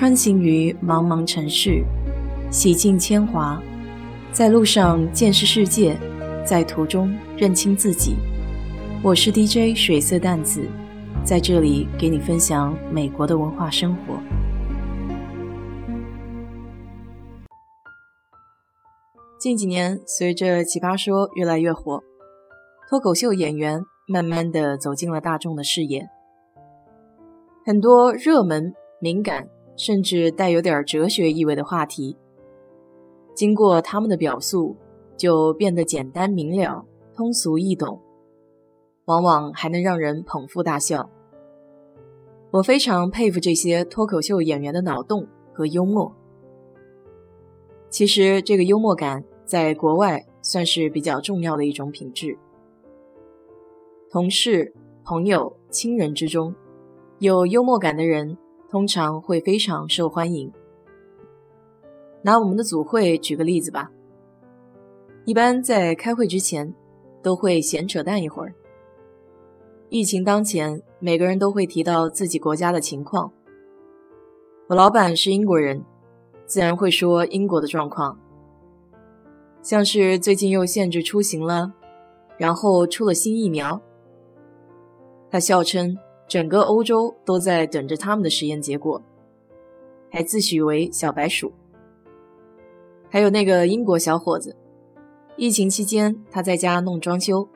[0.00, 1.84] 穿行于茫茫城市，
[2.50, 3.62] 洗尽铅华，
[4.32, 5.94] 在路上见识世界，
[6.42, 8.16] 在途中认清自己。
[9.04, 10.66] 我是 DJ 水色淡子，
[11.22, 14.18] 在这里给你分享美国的文化生活。
[19.38, 22.02] 近几年，随着《奇葩说》越来越火，
[22.88, 26.08] 脱口秀演员慢慢的走进了大众的视野，
[27.66, 29.46] 很多热门、敏感。
[29.80, 32.14] 甚至带有点哲学意味的话题，
[33.34, 34.76] 经过他们的表述，
[35.16, 36.84] 就变得简单明了、
[37.14, 37.98] 通俗易懂，
[39.06, 41.08] 往往还能让人捧腹大笑。
[42.50, 46.14] 我非常佩服这些脱口秀演员的脑洞和幽默。
[47.88, 52.36] 其实，这个幽默感在国外算是比较重要的一种品质。
[54.10, 54.74] 同事、
[55.06, 56.54] 朋友、亲人之中，
[57.18, 58.36] 有幽默感的人。
[58.70, 60.50] 通常会非常受欢迎。
[62.22, 63.90] 拿我们的组会举个例子吧，
[65.24, 66.72] 一般在开会之前
[67.20, 68.54] 都会闲扯淡一会儿。
[69.88, 73.32] 疫情当前，每个人都会提到自己国家的情况。
[74.68, 75.84] 我老板是英国人，
[76.46, 78.16] 自然会说英国的状况，
[79.62, 81.72] 像是最近又限制出行了，
[82.38, 83.82] 然后出了新疫苗。
[85.28, 85.98] 他笑称。
[86.30, 89.02] 整个欧洲都在等着他们的实验结果，
[90.12, 91.52] 还自诩为小白鼠。
[93.10, 94.54] 还有那个英国小伙子，
[95.34, 97.48] 疫情期间他在家弄装修，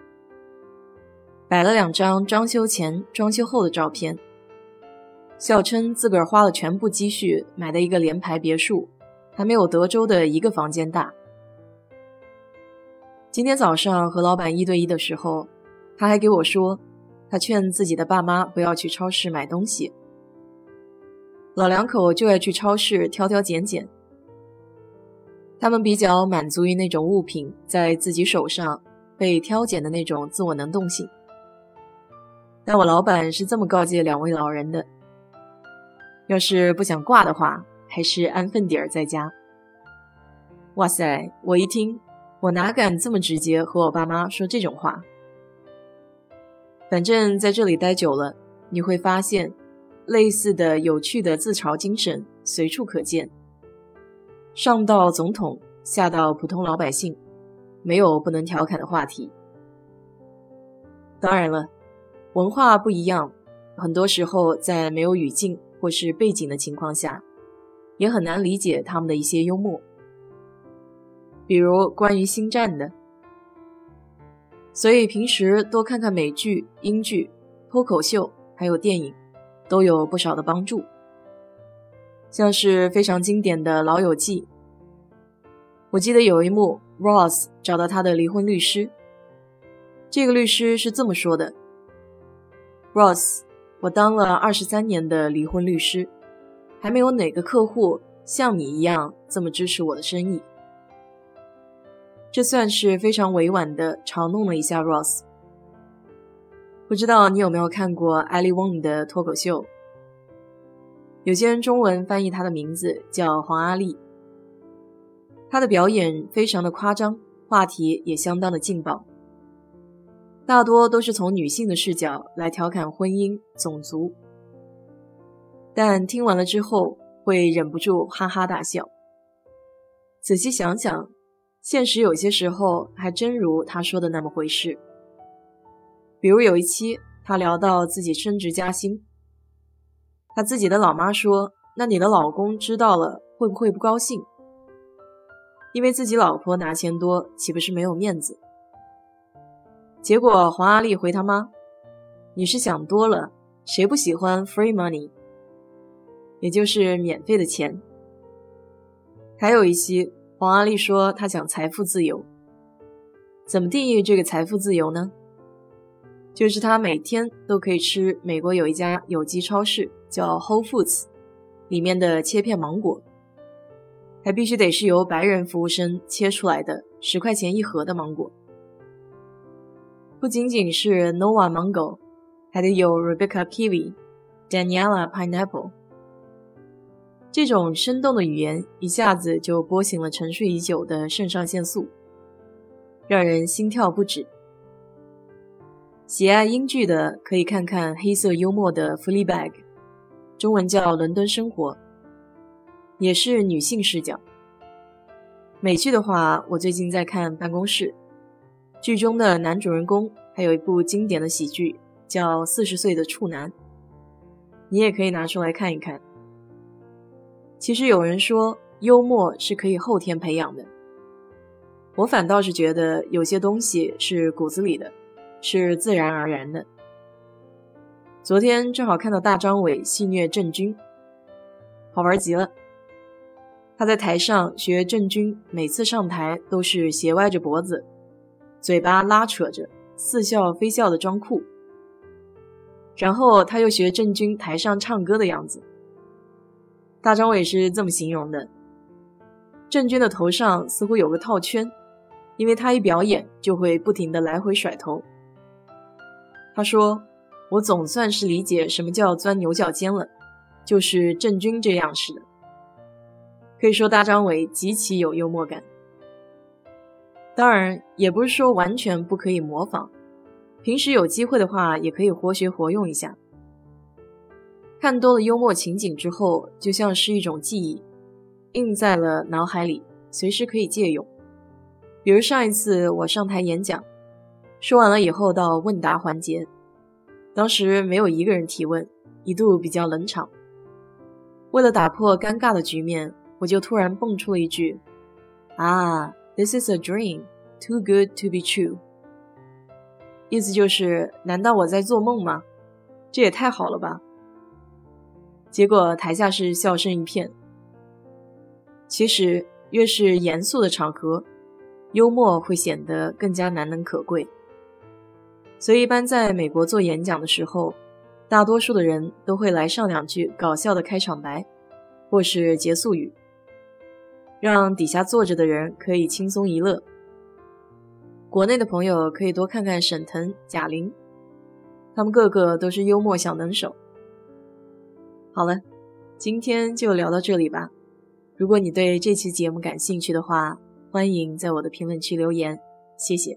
[1.48, 4.18] 摆了两张装修前、装修后的照片，
[5.38, 8.88] 笑称自个儿花了全部积蓄买的一个联排别墅，
[9.36, 11.14] 还没有德州的一个房间大。
[13.30, 15.46] 今天早上和老板一对一的时候，
[15.96, 16.76] 他还给我说。
[17.30, 19.92] 他劝自己的爸妈不要去超市买东西，
[21.54, 23.88] 老两口就爱去超市挑挑拣拣。
[25.58, 28.80] 他们比较满足于那种物品在自己手上
[29.16, 31.08] 被挑拣的那种自我能动性。
[32.64, 34.84] 但我老板是这么告诫两位老人的：
[36.28, 39.32] 要是不想挂的话，还是安分点儿在家。
[40.74, 41.30] 哇塞！
[41.42, 41.98] 我一听，
[42.40, 45.02] 我哪敢这么直接和我爸妈说这种话？
[46.90, 48.36] 反正在这里待久了，
[48.70, 49.52] 你会发现，
[50.06, 53.28] 类似的有趣的自嘲精神随处可见。
[54.54, 57.16] 上到总统，下到普通老百姓，
[57.82, 59.30] 没有不能调侃的话题。
[61.18, 61.66] 当然了，
[62.34, 63.32] 文化不一样，
[63.76, 67.22] 很多时候在没有语境或是背景的情况下，
[67.96, 69.80] 也很难理解他们的一些幽默。
[71.46, 72.92] 比如关于星战的。
[74.74, 77.30] 所以平时多看看美剧、英剧、
[77.70, 79.14] 脱口秀，还有电影，
[79.68, 80.82] 都有不少的帮助。
[82.28, 84.42] 像是非常经典的《老友记》，
[85.90, 88.90] 我记得有一幕，Ross 找到他的离婚律师，
[90.10, 91.54] 这个律师是这么说的
[92.92, 93.42] ：“Ross，
[93.78, 96.08] 我当了二十三年的离婚律师，
[96.80, 100.42] 还没有哪个客户像你一样这么支持我的生意。”
[102.34, 105.20] 这算是非常委婉的嘲弄了一下 Ross。
[106.88, 109.64] 不知道你有没有看过 Ali Wong 的脱口秀？
[111.22, 113.96] 有些人中文翻译他的名字叫黄阿丽。
[115.48, 117.16] 他的表演非常的夸张，
[117.48, 119.04] 话题也相当的劲爆，
[120.44, 124.12] 大多都是从女性的视角来调侃婚姻、种族。
[125.72, 128.88] 但听完了之后会忍不住哈哈大笑。
[130.20, 131.13] 仔细想想。
[131.64, 134.78] 现实有些时候还真如他说的那么回事。
[136.20, 139.02] 比如有一期，他聊到自己升职加薪，
[140.34, 144.22] 他自己的老妈说：“那你的老公知道了会不会不高兴？
[145.72, 148.38] 因为自己老婆拿钱多，岂不是没有面子？”
[150.02, 151.48] 结果黄阿丽回他妈
[152.36, 153.32] ：“你是想多了，
[153.64, 155.10] 谁不喜欢 free money，
[156.40, 157.80] 也就是免费的钱？”
[159.40, 160.12] 还有一期。
[160.44, 162.22] 黄阿丽说：“她想财富自由，
[163.46, 165.10] 怎么定义这个财富自由呢？
[166.34, 171.06] 就是她每天都可以吃美国有一家有机超市叫 Whole Foods
[171.68, 173.00] 里面的切片芒果，
[174.22, 178.30] 还必须得是由白人服务生切出来的，十块钱一盒的芒果。
[180.20, 181.96] 不仅仅是 Nova Mango，
[182.52, 183.94] 还得有 Rebecca Kiwi、
[184.50, 185.70] Daniela Pineapple。”
[187.34, 191.88] 这种生动的语言一下子就拨醒了沉睡已久的肾上腺素，
[193.08, 194.24] 让人心跳不止。
[196.06, 199.50] 喜爱英剧的可以看看黑色幽默的《Fleabag》，
[200.38, 201.72] 中文叫《伦敦生活》，
[203.00, 204.20] 也是女性视角。
[205.58, 207.92] 美剧的话，我最近在看《办公室》，
[208.80, 211.74] 剧中的男主人公还有一部经典的喜剧
[212.06, 213.50] 叫《四十岁的处男》，
[214.68, 216.00] 你也可以拿出来看一看。
[217.64, 220.62] 其实有人说幽默是可以后天培养的，
[221.96, 224.92] 我反倒是觉得有些东西是骨子里的，
[225.40, 226.66] 是自然而然的。
[228.22, 230.76] 昨天正好看到大张伟戏虐郑钧，
[231.94, 232.50] 好玩极了。
[233.78, 237.82] 他在台上学郑钧，每次上台都是斜歪着脖子，
[238.60, 239.66] 嘴巴拉扯着，
[239.96, 241.42] 似笑非笑的装酷。
[242.94, 245.62] 然后他又学郑钧台上唱歌的样子。
[247.04, 248.48] 大张伟是这么形容的：
[249.68, 251.70] 郑钧的头上似乎有个套圈，
[252.36, 255.00] 因为他一表演就会不停的来回甩头。
[256.56, 257.00] 他说。
[257.50, 260.08] 我总算是理解什么叫钻牛角尖了，
[260.64, 262.22] 就是郑钧这样似的。
[263.60, 265.62] 可以说大张伟极其有幽默感，
[267.36, 269.88] 当然也不是说完全不可以模仿，
[270.62, 273.14] 平时有机会的话也可以活学活用一下。
[274.84, 277.82] 看多了幽默情景之后，就像是一种记忆，
[278.52, 281.06] 印在了脑海里，随时可以借用。
[282.02, 283.82] 比如上一次我上台演讲，
[284.60, 286.46] 说完了以后到问答环节。
[287.32, 288.86] 当时没有一个人提问，
[289.24, 290.28] 一度比较冷场。
[291.52, 294.78] 为了打破尴尬的局面，我就突然蹦出了一句
[295.56, 297.22] ：“啊，This is a dream,
[297.58, 298.76] too good to be true。”
[300.28, 302.42] 意思就是，难道我在做梦吗？
[303.10, 304.02] 这也太好了吧！
[305.54, 307.30] 结果台下是笑声一片。
[308.88, 311.22] 其实，越是严肃的场合，
[311.92, 314.26] 幽默会显得更加难能可贵。
[315.60, 317.72] 所以，一般在美国做演讲的时候，
[318.28, 321.46] 大多数的人都会来上两句搞笑的开场白，
[322.10, 323.12] 或是结束语，
[324.40, 326.82] 让底下坐着的人可以轻松一乐。
[328.28, 330.92] 国内的朋友可以多看看沈腾、贾玲，
[331.94, 333.76] 他们个个都是幽默小能手。
[335.36, 335.60] 好了，
[336.16, 337.68] 今天就聊到这里吧。
[338.36, 340.56] 如果你对这期节目感兴趣的话，
[340.92, 342.56] 欢迎在我的评论区留言，
[342.96, 343.36] 谢谢。